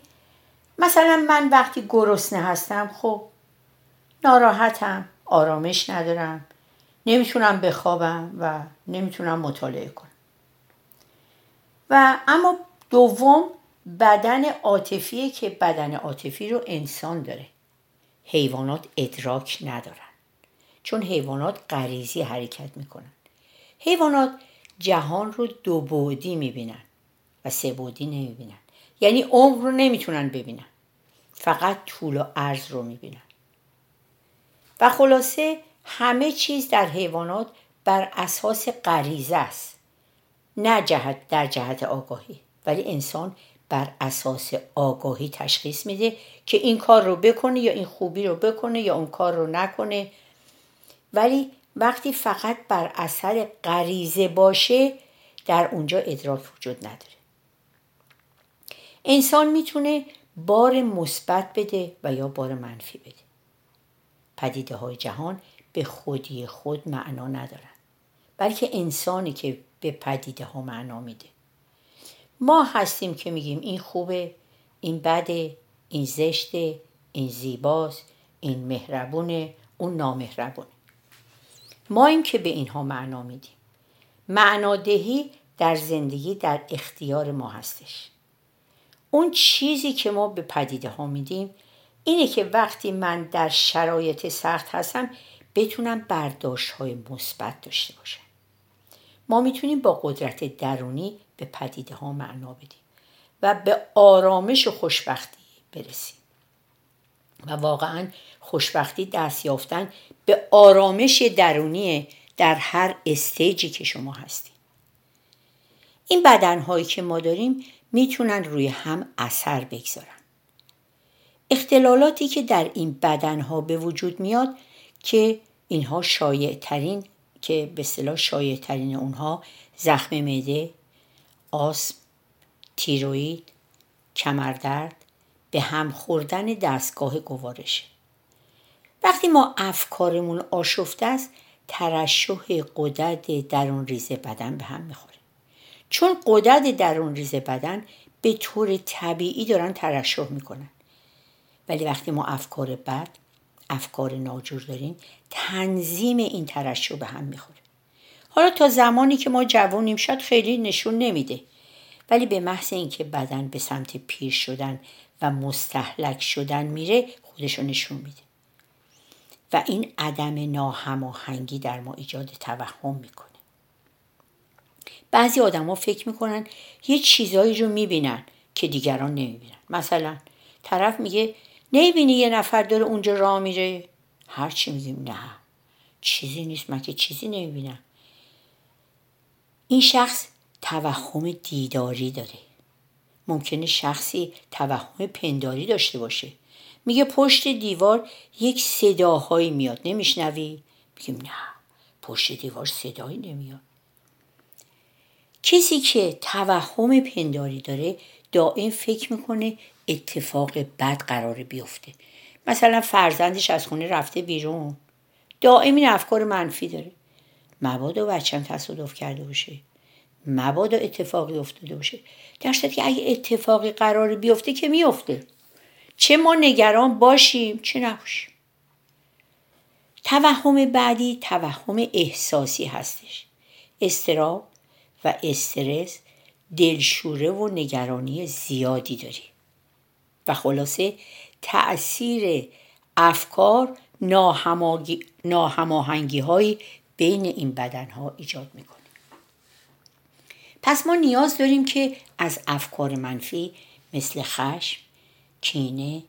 مثلا 0.78 1.26
من 1.28 1.50
وقتی 1.50 1.86
گرسنه 1.89 2.43
هستم 2.43 2.91
خب 3.02 3.24
ناراحتم. 4.24 5.10
آرامش 5.30 5.89
ندارم. 5.89 6.46
نمی‌تونم 7.06 7.62
بخوابم 7.62 8.32
و 8.39 8.60
نمی‌تونم 8.88 9.39
مطالعه 9.39 9.89
کنم. 9.89 10.10
و 11.89 12.18
اما 12.28 12.58
دوم 12.89 13.50
بدن 14.00 14.46
عاطفیه 14.46 15.30
که 15.30 15.50
بدن 15.50 15.96
عاطفی 15.96 16.50
رو 16.50 16.62
انسان 16.68 17.22
داره. 17.24 17.46
حیوانات 18.24 18.86
ادراک 18.98 19.60
ندارن. 19.65 19.96
چون 20.84 21.04
حیوانات 21.04 21.60
غریزی 21.70 22.22
حرکت 22.22 22.78
می‌کنن. 22.78 23.12
حیوانات 23.80 24.32
جهان 24.80 25.32
رو 25.32 25.48
دو 25.48 25.82
بعدی 25.82 26.36
می‌بینن 26.36 26.82
و 27.46 27.50
سه 27.50 27.74
بعدی 27.74 28.06
نمی‌بینن. 28.06 28.60
یعنی 29.02 29.22
عمر 29.22 29.62
رو 29.62 29.72
نمی‌تونن 29.72 30.30
ببینن. 30.30 30.65
فقط 31.34 31.86
طول 31.86 32.18
و 32.18 32.24
عرض 32.36 32.72
رو 32.72 32.84
می‌بینن. 32.84 33.22
و 34.80 34.89
خلاصه 34.89 35.58
همه 35.84 36.32
چیز 36.32 36.70
در 36.70 36.86
حیوانات 36.86 37.48
بر 37.86 38.12
اساس 38.13 38.70
غریزه 38.70 39.36
است. 39.36 39.80
نه 40.58 40.82
جهت 40.82 41.28
در 41.28 41.48
جهت 41.48 41.84
آگاهی. 41.84 42.39
ولی 42.65 42.84
انسان 42.84 43.36
بر 43.70 43.92
اساس 44.02 44.54
آگاهی 44.76 45.30
تشخیص 45.30 45.86
میده 45.86 46.18
که 46.46 46.58
این 46.58 46.78
کار 46.78 47.04
رو 47.04 47.15
بکنه 47.15 47.60
یا 47.60 47.72
این 47.72 47.86
خوبی 47.86 48.28
رو 48.28 48.36
بکنه 48.36 48.82
یا 48.82 48.96
اون 48.96 49.08
کار 49.08 49.34
رو 49.34 49.48
نکنه. 49.48 50.12
ولی 51.13 51.52
وقتی 51.76 52.13
فقط 52.13 52.58
بر 52.68 52.92
اثر 52.96 53.48
غریزه 53.63 54.28
باشه 54.28 54.94
در 55.46 55.70
اونجا 55.72 55.98
ادراک 55.98 56.42
وجود 56.58 56.78
نداره. 56.78 57.20
انسان 59.06 59.48
می‌تونه 59.48 60.06
بار 60.38 60.82
مثبت 60.82 61.54
بده 61.56 61.96
و 62.04 62.13
یا 62.13 62.28
بار 62.28 62.54
منفی 62.54 62.98
بده. 62.98 63.29
پدیده 64.39 64.75
های 64.75 64.95
جهان 64.95 65.41
به 65.73 65.84
خودی 65.84 66.47
خود 66.47 66.89
معنا 66.89 67.28
ندارن 67.28 67.69
بلکه 68.38 68.69
انسانی 68.73 69.34
که 69.34 69.60
به 69.80 69.91
پدیده 69.91 70.45
ها 70.45 70.62
معنا 70.62 70.99
میده. 70.99 71.25
ما 72.39 72.63
هستیم 72.63 73.13
که 73.13 73.32
میگیم 73.32 73.60
این 73.60 73.80
خوبه 73.80 74.36
این 74.82 74.99
بده 74.99 75.58
این 75.89 76.06
زشته 76.06 76.82
این 77.12 77.30
زیباست 77.30 78.06
این 78.39 78.67
مهربونه 78.67 79.54
اون 79.78 79.95
نامهربونه. 79.97 80.67
ما 81.89 82.06
این 82.06 82.23
که 82.23 82.38
به 82.38 82.49
اینها 82.49 82.84
معنا 82.84 83.23
میدیم. 83.23 83.52
معنادهی 84.28 85.32
در 85.58 85.75
زندگی 85.75 86.36
در 86.36 86.62
اختیار 86.69 87.32
ما 87.32 87.49
هستش. 87.49 88.10
اون 89.12 89.32
چیزی 89.32 89.93
که 89.93 90.12
ما 90.12 90.28
به 90.28 90.41
پدیده 90.41 90.89
ها 90.89 91.08
میدیم 91.08 91.49
اینه 92.10 92.28
که 92.28 92.43
وقتی 92.43 92.91
من 92.91 93.24
در 93.24 93.50
شرایط 93.50 94.28
سخت 94.28 94.67
هستم 94.69 95.10
بتونم 95.56 96.00
برداشت 96.00 96.72
های 96.72 96.98
مثبت 97.10 97.62
داشته 97.62 97.93
باشم. 97.93 98.22
ما 99.30 99.41
می‌تونیم 99.41 99.80
با 99.80 100.00
قدرت 100.04 100.58
درونی 100.58 101.17
به 101.38 101.45
پدیده 101.45 101.95
ها 101.95 102.13
معنا 102.13 102.54
بدیم 102.54 102.80
و 103.41 103.56
به 103.65 103.82
آرامش 103.95 104.67
و 104.67 104.72
خوشبختی 104.72 105.38
برسیم. 105.72 106.15
و 107.45 107.52
واقعا 107.52 108.08
خوشبختی 108.39 109.06
دست 109.06 109.45
یافتن 109.45 109.93
به 110.26 110.48
آرامش 110.52 111.22
درونی 111.22 112.08
در 112.38 112.56
هر 112.56 112.95
استیجی 113.06 113.69
که 113.69 113.84
شما 113.84 114.13
هستید. 114.13 114.54
این 116.08 116.24
بدنهایی 116.24 116.86
که 116.86 117.02
ما 117.02 117.19
داریم 117.19 117.65
می‌تونن 117.91 118.43
روی 118.43 118.67
هم 118.67 119.10
اثر 119.17 119.63
بگذارن. 119.63 120.18
اختلالاتی 121.50 122.28
که 122.28 122.42
در 122.42 122.72
این 122.74 123.00
بدنها 123.02 123.62
به 123.62 123.78
وجود 123.78 124.20
میاد 124.20 124.56
که 125.04 125.40
اینها 125.68 126.02
شایع 126.02 126.58
ترین 126.62 127.04
که 127.42 127.72
به 127.76 127.82
اصطلاح 127.82 128.16
شایع 128.16 128.58
ترین 128.58 128.96
اونها 128.96 129.44
زخم 129.78 130.22
معده 130.22 130.70
آسم 131.52 131.96
تیروید 132.78 133.44
کمردرد 134.16 134.96
به 135.52 135.62
هم 135.62 135.92
خوردن 135.92 136.46
دستگاه 136.46 137.20
گوارش. 137.20 137.88
وقتی 139.04 139.28
ما 139.28 139.56
افکارمون 139.58 140.44
آشفته 140.52 141.06
است 141.06 141.30
ترشح 141.68 142.64
قدرت 142.76 143.48
درون 143.48 143.88
ریزه 143.88 144.16
بدن 144.16 144.58
به 144.58 144.64
هم 144.64 144.82
می‌خوره. 144.82 145.16
چون 145.90 146.18
قدرت 146.26 146.78
درون 146.78 147.16
ریز 147.16 147.36
بدن 147.36 147.86
به 148.22 148.34
طور 148.34 148.78
طبیعی 148.78 149.46
دارن 149.46 149.74
ترشح 149.74 150.28
می‌کنن. 150.30 150.70
ولی 151.69 151.86
وقتی 151.86 152.12
ما 152.12 152.25
افکار 152.25 152.75
بد 152.75 153.08
افکار 153.69 154.13
ناجور 154.13 154.62
داریم 154.62 154.95
تنظیم 155.29 156.17
این 156.17 156.45
ترشح 156.45 156.95
به 156.95 157.05
هم 157.05 157.23
می‌خوره. 157.23 157.60
حالا 158.29 158.49
تا 158.49 158.69
زمانی 158.69 159.17
که 159.17 159.29
ما 159.29 159.43
جوانیم 159.43 159.95
شاید 159.95 160.21
خیلی 160.21 160.58
نشون 160.58 160.97
نمیده. 160.97 161.41
ولی 162.10 162.25
به 162.25 162.39
محض 162.39 162.73
اینکه 162.73 163.03
بدن 163.03 163.47
به 163.47 163.60
سمت 163.60 163.97
پیر 163.97 164.32
شدن 164.32 164.79
و 165.21 165.32
مستحلک 165.32 166.21
شدن 166.21 166.65
میره 166.65 167.05
خودشو 167.21 167.63
نشون 167.63 167.97
میده. 167.97 168.21
و 169.53 169.63
این 169.67 169.93
عدم 169.97 170.51
ناهماهنگی 170.51 171.60
در 171.60 171.79
ما 171.79 171.93
ایجاد 171.93 172.25
توهم 172.39 172.95
می‌کنه. 172.95 173.29
بعضی 175.12 175.41
آدما 175.41 175.75
فکر 175.75 176.10
می‌کنن 176.10 176.47
یه 176.88 176.99
چیزایی 176.99 177.62
رو 177.62 177.69
می‌بینن 177.69 178.23
که 178.55 178.67
دیگران 178.67 179.10
نمی‌بینن. 179.10 179.55
مثلا 179.69 180.17
طرف 180.63 180.99
میگه 180.99 181.36
نمی‌بینی 181.73 182.13
یه 182.13 182.29
نفر 182.29 182.63
داره 182.63 182.84
اونجا 182.84 183.15
راه 183.15 183.39
میره؟ 183.39 183.89
هرچی 184.27 184.71
میگیم 184.71 185.03
نه. 185.08 185.19
چیزی 186.01 186.45
نیست 186.45 186.69
من 186.69 186.82
که 186.82 186.93
چیزی 186.93 187.27
نمی‌بینم. 187.27 187.79
این 189.67 189.82
شخص 189.82 190.27
توهم 190.62 191.32
دیداری 191.32 192.12
داره. 192.12 192.39
ممکنه 193.27 193.65
شخصی 193.65 194.34
توهم 194.51 195.08
پنداری 195.08 195.65
داشته 195.65 195.99
باشه. 195.99 196.32
میگه 196.86 197.03
پشت 197.03 197.47
دیوار 197.47 198.10
یک 198.39 198.62
صداهایی 198.62 199.49
میاد. 199.49 199.82
نمیشنوی؟ 199.86 200.60
میگیم 200.97 201.15
نه. 201.15 201.32
پشت 202.01 202.32
دیوار 202.32 202.65
صدایی 202.65 203.17
نمیاد. 203.17 203.60
کسی 205.43 205.79
که 205.79 206.17
توهم 206.21 206.99
پنداری 206.99 207.62
داره 207.62 207.97
دائم 208.32 208.69
فکر 208.69 209.13
می‌کنه 209.13 209.58
اتفاق 209.89 210.52
بد 210.80 210.97
قرار 211.08 211.43
بیفته. 211.43 211.91
مثلا 212.47 212.82
فرزندش 212.82 213.49
از 213.49 213.67
خونه 213.67 213.88
رفته 213.88 214.21
بیرون. 214.21 214.78
دائم 215.41 215.75
این 215.75 215.89
افکار 215.89 216.23
منفی 216.23 216.67
داره. 216.67 216.91
مبادا 217.62 218.06
بچم 218.06 218.43
تصادف 218.43 218.93
کرده 218.93 219.23
باشه. 219.23 219.54
مبادا 220.28 220.78
اتفاقی 220.78 221.38
افتاده 221.38 221.75
باشه. 221.75 221.99
در 222.39 222.52
که 222.52 222.86
اگه 222.86 223.04
اتفاقی 223.08 223.71
قرار 223.71 224.15
بیفته 224.15 224.54
که 224.54 224.67
میفته. 224.67 225.23
چه 225.97 226.17
ما 226.17 226.36
نگران 226.36 226.99
باشیم 226.99 227.60
چه 227.63 227.80
نباشیم. 227.80 228.30
توهم 230.04 230.71
بعدی 230.71 231.17
توهم 231.21 231.88
احساسی 231.93 232.65
هستش. 232.65 233.25
استراب 233.82 234.47
و 235.06 235.13
استرس 235.23 235.99
دلشوره 236.58 237.32
و 237.32 237.47
نگرانی 237.47 238.28
زیادی 238.28 238.95
داری 238.95 239.23
و 240.30 240.34
خلاصه 240.34 240.94
تأثیر 241.42 242.48
افکار 242.98 243.78
ناهماهنگی 245.24 246.20
های 246.20 246.58
بین 246.98 247.26
این 247.26 247.52
بدن 247.52 247.89
ها 247.89 248.13
ایجاد 248.18 248.52
می‌کنه 248.54 248.78
پس 250.62 250.88
ما 250.88 250.96
نیاز 250.96 251.38
داریم 251.38 251.65
که 251.65 251.98
از 252.18 252.39
افکار 252.48 252.96
منفی 252.96 253.54
مثل 253.94 254.22
خشم، 254.22 254.82
کینه، 255.42 256.04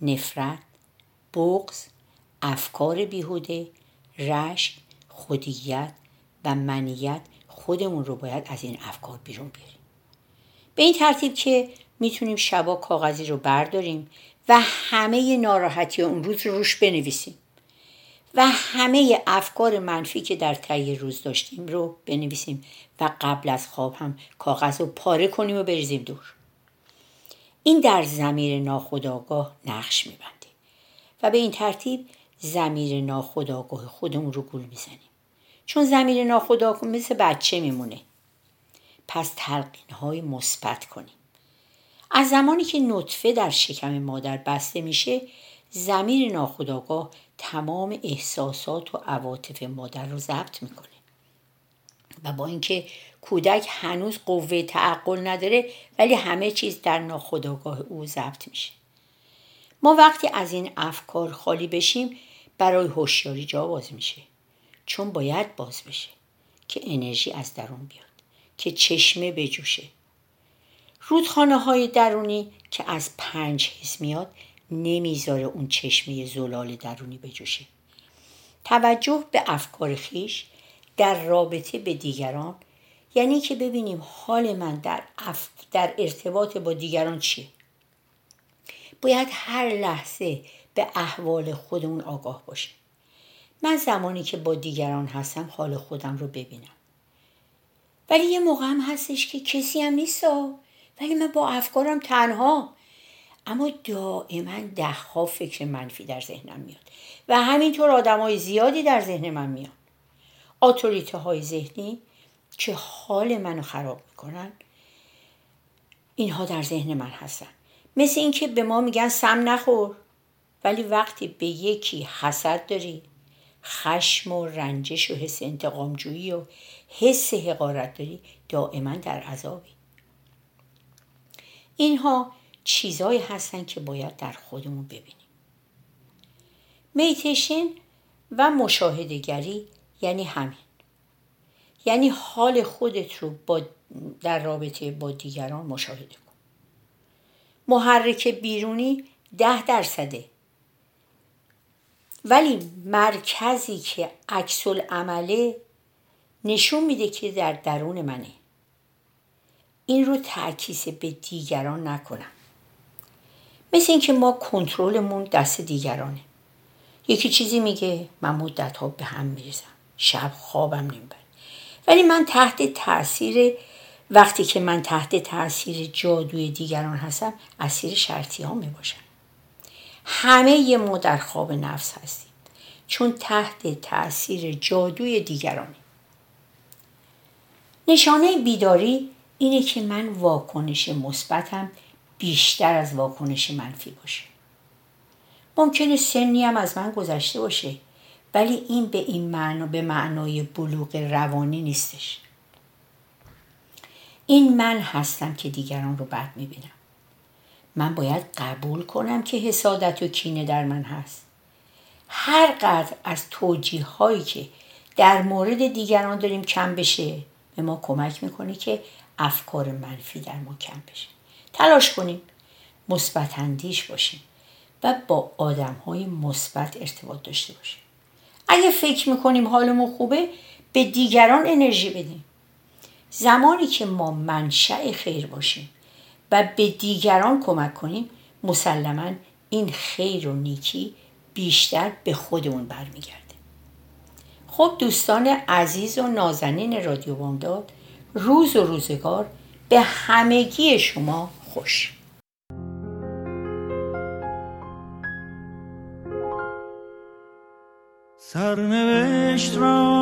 نفرت، 0.00 0.58
بغض، 1.34 1.84
افکار 2.42 3.04
بیهوده، 3.04 3.66
رشک، 4.18 4.74
خودیت 5.08 5.92
و 6.44 6.54
منیت 6.54 7.20
خودمون 7.48 8.04
رو 8.04 8.16
باید 8.16 8.46
از 8.50 8.64
این 8.64 8.78
افکار 8.82 9.18
بیرون 9.24 9.48
بیاریم. 9.48 9.78
به 10.74 10.82
این 10.82 10.94
ترتیب 10.94 11.34
که 11.34 11.68
می‌تونیم 12.00 12.36
شبا 12.36 12.76
کاغذی 12.76 13.26
رو 13.26 13.36
برداریم 13.36 14.10
و 14.48 14.60
همه 14.60 15.36
ناراحتی 15.36 16.02
اون 16.02 16.24
روز 16.24 16.46
رو 16.46 16.52
روش 16.52 16.76
بنویسیم. 16.76 17.38
و 18.34 18.46
همه 18.46 19.22
افکار 19.26 19.78
منفی 19.78 20.20
که 20.20 20.36
در 20.36 20.54
طی 20.54 20.94
روز 20.94 21.22
داشتیم 21.22 21.66
رو 21.66 21.96
بنویسیم 22.06 22.64
و 23.00 23.10
قبل 23.20 23.48
از 23.48 23.68
خواب 23.68 23.94
هم 23.94 24.18
کاغذ 24.38 24.80
رو 24.80 24.86
پاره 24.86 25.28
کنیم 25.28 25.56
و 25.56 25.62
بریزیم 25.62 26.02
دور. 26.02 26.34
این 27.62 27.80
در 27.80 28.02
زمیر 28.02 28.60
ناخودآگاه 28.60 29.56
نقش 29.66 30.06
میبنده 30.06 30.46
و 31.22 31.30
به 31.30 31.38
این 31.38 31.50
ترتیب 31.50 32.08
زمیر 32.38 33.02
ناخودآگاه 33.02 33.86
خودمون 33.86 34.32
رو 34.32 34.42
گول 34.42 34.62
می‌زنیم. 34.62 34.98
چون 35.66 35.84
زمیر 35.84 36.24
ناخودآگاه 36.24 36.90
مثل 36.90 37.14
بچه 37.14 37.60
میمونه. 37.60 38.00
پس 39.08 39.32
تلقین 39.36 39.90
های 40.00 40.20
مثبت 40.20 40.84
کنیم. 40.84 41.17
از 42.18 42.28
زمانی 42.28 42.64
که 42.64 42.80
نطفه 42.80 43.32
در 43.32 43.50
شکم 43.50 43.98
مادر 43.98 44.36
بسته 44.36 44.80
میشه 44.80 45.20
زمیر 45.70 46.32
ناخودآگاه 46.32 47.10
تمام 47.38 47.98
احساسات 48.02 48.94
و 48.94 48.98
عواطف 48.98 49.62
مادر 49.62 50.06
رو 50.06 50.18
ضبط 50.18 50.62
می‌کنه. 50.62 50.88
و 52.24 52.32
با 52.32 52.46
اینکه 52.46 52.86
کودک 53.20 53.66
هنوز 53.68 54.18
قوه 54.26 54.62
تعقل 54.62 55.26
نداره 55.26 55.70
ولی 55.98 56.14
همه 56.14 56.50
چیز 56.50 56.82
در 56.82 56.98
ناخودآگاه 56.98 57.80
او 57.80 58.06
ضبط 58.06 58.48
میشه. 58.48 58.72
ما 59.82 59.94
وقتی 59.94 60.28
از 60.28 60.52
این 60.52 60.70
افکار 60.76 61.32
خالی 61.32 61.66
بشیم 61.66 62.16
برای 62.58 62.86
هوشیاری 62.86 63.44
جا 63.44 63.66
باز 63.66 63.92
میشه. 63.92 64.22
چون 64.86 65.10
باید 65.12 65.56
باز 65.56 65.82
بشه 65.86 66.08
که 66.68 66.80
انرژی 66.84 67.32
از 67.32 67.54
درون 67.54 67.86
بیاد 67.86 68.04
که 68.58 68.72
چشمه 68.72 69.32
بجوشه. 69.32 69.82
رودخانه 71.08 71.58
های 71.58 71.88
درونی 71.88 72.50
که 72.70 72.90
از 72.90 73.10
پنج 73.18 73.70
حس 73.82 74.00
میاد 74.00 74.30
نمی‌ذاره 74.70 75.42
اون 75.42 75.68
چشمه 75.68 76.26
زلال 76.26 76.76
درونی 76.76 77.18
بجوشه. 77.18 77.64
توجه 78.64 79.24
به 79.30 79.42
افکار 79.46 79.94
خیش 79.94 80.46
در 80.96 81.24
رابطه 81.24 81.78
به 81.78 81.94
دیگران 81.94 82.54
یعنی 83.14 83.40
که 83.40 83.54
ببینیم 83.54 84.02
حال 84.04 84.56
من 84.56 84.74
در, 84.74 85.02
اف... 85.18 85.48
در 85.72 85.94
ارتباط 85.98 86.56
با 86.56 86.72
دیگران 86.72 87.18
چیه. 87.18 87.46
باید 89.02 89.28
هر 89.30 89.68
لحظه 89.68 90.40
به 90.74 90.86
احوال 90.94 91.54
خودمون 91.54 92.00
آگاه 92.00 92.42
باشیم 92.46 92.74
من 93.62 93.76
زمانی 93.76 94.22
که 94.22 94.36
با 94.36 94.54
دیگران 94.54 95.06
هستم 95.06 95.50
حال 95.56 95.76
خودم 95.76 96.16
رو 96.16 96.26
ببینم. 96.26 96.68
ولی 98.10 98.24
یه 98.24 98.40
موقع 98.40 98.64
هم 98.64 98.80
هستش 98.80 99.26
که 99.26 99.40
کسی 99.40 99.80
هم 99.80 99.94
نیست 99.94 100.24
ولی 101.00 101.14
من 101.14 101.26
با 101.26 101.48
افکارم 101.48 102.00
تنها. 102.00 102.74
اما 103.46 103.70
دائما 103.84 104.60
دهها 104.76 105.26
فکر 105.26 105.64
منفی 105.64 106.04
در 106.04 106.20
ذهنم 106.20 106.60
میاد 106.60 106.80
و 107.28 107.42
همینطور 107.42 107.90
آدم 107.90 108.20
های 108.20 108.38
زیادی 108.38 108.82
در 108.82 109.00
ذهن 109.00 109.30
من 109.30 109.46
میاد 109.46 109.72
آتوریته 110.60 111.18
های 111.18 111.42
ذهنی 111.42 112.02
که 112.58 112.74
حال 112.74 113.38
منو 113.38 113.62
خراب 113.62 114.00
می‌کنن 114.10 114.52
اینها 116.14 116.44
در 116.44 116.62
ذهن 116.62 116.94
من 116.94 117.10
هستن. 117.10 117.46
مثل 117.96 118.20
اینکه 118.20 118.48
به 118.48 118.62
ما 118.62 118.80
میگن 118.80 119.08
سم 119.08 119.48
نخور. 119.48 119.96
ولی 120.64 120.82
وقتی 120.82 121.28
به 121.28 121.46
یکی 121.46 122.08
حسد 122.20 122.66
داری 122.66 123.02
خشم 123.64 124.32
و 124.32 124.46
رنجش 124.46 125.10
و 125.10 125.14
حس 125.14 125.42
انتقامجویی 125.42 126.32
و 126.32 126.42
حس 126.88 127.34
حقارت 127.34 127.98
داری 127.98 128.20
دائما 128.48 128.96
در 128.96 129.20
عذابی. 129.20 129.77
اینها 131.80 132.32
چیزهایی 132.64 133.20
هستن 133.20 133.64
که 133.64 133.80
باید 133.80 134.16
در 134.16 134.32
خودمون 134.32 134.86
ببینیم. 134.86 135.14
میتیشن 136.94 137.66
و 138.36 138.50
مشاهدگری 138.50 139.68
یعنی 140.00 140.24
همین. 140.24 140.58
یعنی 141.84 142.08
حال 142.08 142.62
خودت 142.62 143.14
رو 143.14 143.34
با 143.46 143.60
در 144.20 144.44
رابطه 144.44 144.90
با 144.90 145.10
دیگران 145.10 145.66
مشاهده 145.66 146.04
کن. 146.06 146.32
محرک 147.68 148.28
بیرونی 148.28 149.04
ده 149.38 149.62
درصده. 149.62 150.24
ولی 152.24 152.70
مرکزی 152.84 153.78
که 153.78 154.10
عکس 154.28 154.66
عمله 154.66 155.56
نشون 156.44 156.84
میده 156.84 157.08
که 157.08 157.32
در 157.32 157.52
درون 157.52 158.02
منه. 158.02 158.30
این 159.90 160.04
رو 160.04 160.16
تعکیس 160.16 160.88
به 160.88 161.10
دیگران 161.10 161.88
نکنم. 161.88 162.30
مثل 163.72 163.92
اینکه 163.92 164.12
ما 164.12 164.32
کنترلمون 164.32 165.24
دست 165.24 165.60
دیگرانه. 165.60 166.20
یکی 167.08 167.28
چیزی 167.28 167.60
میگه 167.60 168.08
من 168.20 168.34
مدت 168.34 168.76
ها 168.76 168.88
به 168.88 169.04
هم 169.04 169.24
میریزم. 169.24 169.62
شب 169.96 170.32
خوابم 170.38 170.76
نمی‌بره. 170.76 171.18
ولی 171.86 172.02
من 172.02 172.24
تحت 172.28 172.74
تاثیر 172.74 173.54
وقتی 174.10 174.44
که 174.44 174.60
من 174.60 174.82
تحت 174.82 175.16
تاثیر 175.16 175.90
جادوی 175.92 176.50
دیگران 176.50 176.96
هستم 176.96 177.32
اسیر 177.60 177.94
شرطی 177.94 178.42
ها 178.42 178.54
می 178.54 178.70
همه 180.04 180.50
یه 180.50 180.78
ما 180.78 180.98
در 180.98 181.16
خواب 181.16 181.52
نفس 181.52 181.98
هستیم. 182.02 182.32
چون 182.86 183.12
تحت 183.12 183.80
تاثیر 183.80 184.52
جادوی 184.52 185.20
دیگرانی 185.20 185.76
نشانه 187.88 188.38
بیداری 188.38 189.10
اینه 189.38 189.62
که 189.62 189.82
من 189.82 190.08
واکنش 190.08 190.88
مثبتم 190.88 191.70
بیشتر 192.18 192.74
از 192.74 192.94
واکنش 192.94 193.50
منفی 193.50 193.90
باشه. 193.90 194.24
ممکنه 195.56 195.96
سنی 195.96 196.44
هم 196.44 196.56
از 196.56 196.78
من 196.78 196.90
گذشته 196.90 197.40
باشه 197.40 197.74
ولی 198.34 198.54
این 198.68 198.86
به 198.86 198.98
این 198.98 199.30
معنا 199.30 199.66
به 199.66 199.82
معنای 199.82 200.42
بلوغ 200.42 200.96
روانی 200.96 201.62
نیستش. 201.62 202.20
این 204.26 204.56
من 204.56 204.78
هستم 204.78 205.34
که 205.34 205.48
دیگران 205.48 205.98
رو 205.98 206.04
بد 206.04 206.30
می‌بینم. 206.36 206.70
من 207.76 207.94
باید 207.94 208.22
قبول 208.36 208.82
کنم 208.82 209.22
که 209.22 209.36
حسادت 209.38 210.02
و 210.02 210.08
کینه 210.08 210.44
در 210.44 210.64
من 210.64 210.82
هست. 210.82 211.24
هر 212.08 212.46
قدر 212.46 212.96
از 213.04 213.30
توجیه 213.30 213.84
هایی 213.84 214.24
که 214.24 214.48
در 214.96 215.22
مورد 215.22 215.72
دیگران 215.72 216.18
داریم 216.18 216.42
کم 216.42 216.74
بشه 216.74 217.18
به 217.56 217.62
ما 217.62 217.78
کمک 217.82 218.24
می‌کنه 218.24 218.54
که 218.54 218.82
افکار 219.18 219.72
منفی 219.72 220.20
در 220.20 220.36
ما 220.36 220.56
کم 220.60 220.82
بشه 220.92 221.08
تلاش 221.52 221.94
کنیم 221.94 222.20
مثبت 222.88 223.38
اندیش 223.38 223.84
باشیم 223.84 224.20
و 224.82 224.94
با 225.08 225.32
آدم 225.36 225.76
های 225.86 226.06
مثبت 226.06 226.76
ارتباط 226.80 227.22
داشته 227.22 227.52
باشیم 227.52 227.80
اگه 228.48 228.70
فکر 228.70 229.10
می‌کنیم 229.10 229.48
حالمون 229.48 229.96
خوبه 229.96 230.28
به 230.72 230.84
دیگران 230.84 231.42
انرژی 231.46 231.90
بدیم 231.90 232.24
زمانی 233.10 233.66
که 233.66 233.86
ما 233.86 234.10
منشأ 234.10 234.92
خیر 234.92 235.26
باشیم 235.26 235.68
و 236.32 236.48
به 236.56 236.70
دیگران 236.70 237.42
کمک 237.42 237.74
کنیم 237.74 238.10
مسلما 238.44 239.12
این 239.50 239.72
خیر 239.72 240.28
و 240.28 240.32
نیکی 240.32 240.94
بیشتر 241.34 241.92
به 242.04 242.14
خودمون 242.14 242.66
برمیگرده. 242.66 243.18
خب 244.48 244.76
دوستان 244.78 245.26
عزیز 245.26 245.98
و 245.98 246.06
نازنین 246.06 246.84
رادیو 246.84 247.14
بامداد 247.14 247.72
روز 248.18 248.56
و 248.56 248.66
روزگار 248.66 249.26
به 249.68 249.80
همگی 249.80 250.78
شما 250.78 251.30
خوش. 251.44 251.92
سرنوشت 258.18 259.56
را 259.56 259.98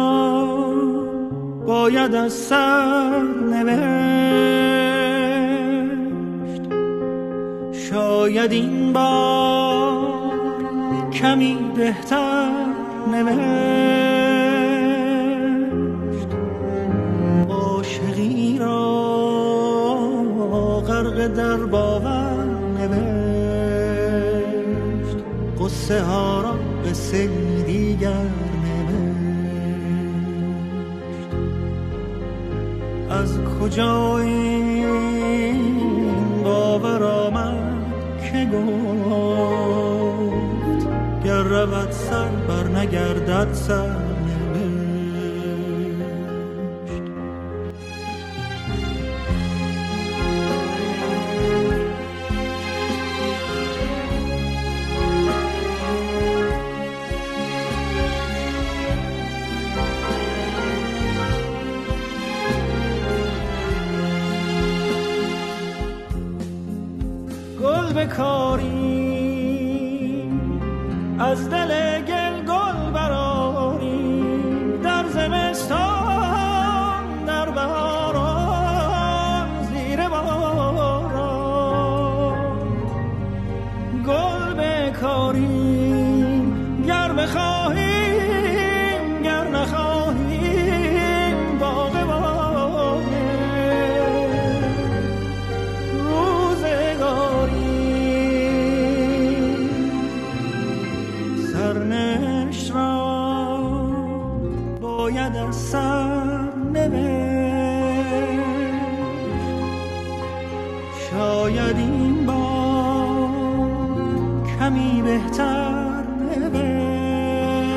باید 1.67 2.15
از 2.15 2.33
سر 2.33 3.23
نوشت. 3.23 3.87
شاید 7.91 8.53
این 8.53 8.93
بار 8.93 10.33
کمی 11.13 11.73
بهتر 11.77 12.67
نوشت. 13.11 13.66
در 21.29 21.57
باور 21.57 22.45
نوشت. 22.79 23.07
قصه 25.61 26.03
ها 26.03 26.41
را 26.41 26.55
قصه 26.91 27.29
دیگر 27.67 28.27
نوشت. 28.65 28.87
از 33.11 33.39
کجا 33.61 34.19
این 34.19 35.67
باور 36.45 37.05
آمد 37.05 37.77
که 38.23 38.49
گفت؟ 38.53 39.77
گر 41.25 41.43
رود 41.43 41.91
سر 41.91 42.29
بر 42.49 42.69
نگردد 42.69 43.53
سر. 43.53 44.06
کمی 114.67 115.03
بهتر 115.03 116.03
نوشت. 116.31 117.73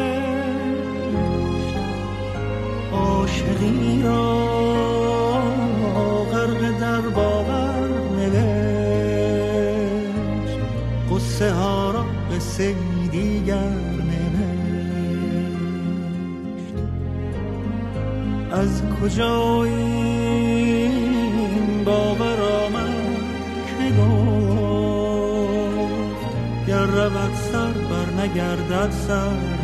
عاشقی 2.91 4.01
را 4.03 4.49
غرق 6.31 6.79
در 6.79 7.01
باور 7.01 7.89
نوشت. 8.17 9.49
قصه 11.11 11.51
ها 11.51 11.91
را 11.91 12.05
قصه 12.35 12.75
دیگر 13.11 13.73
نوشت. 14.09 14.33
از 18.51 18.83
کجا 19.01 19.65
رود 27.09 27.33
سر 27.35 27.71
بر 27.71 28.23
نگردد 28.23 28.91
سر. 28.91 29.58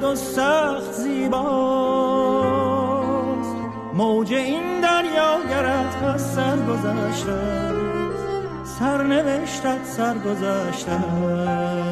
سرد 0.00 0.12
و 0.12 0.14
سخت 0.14 0.92
زیباست. 0.92 1.56
موج 3.94 4.32
این 4.32 4.80
دریا 4.80 5.38
گرت 5.50 6.02
از 6.02 6.34
سر 6.34 6.56
گذشته 6.56 7.70
سرنوشتت 8.64 9.84
سرگذشته 9.84 10.92
است. 10.92 11.89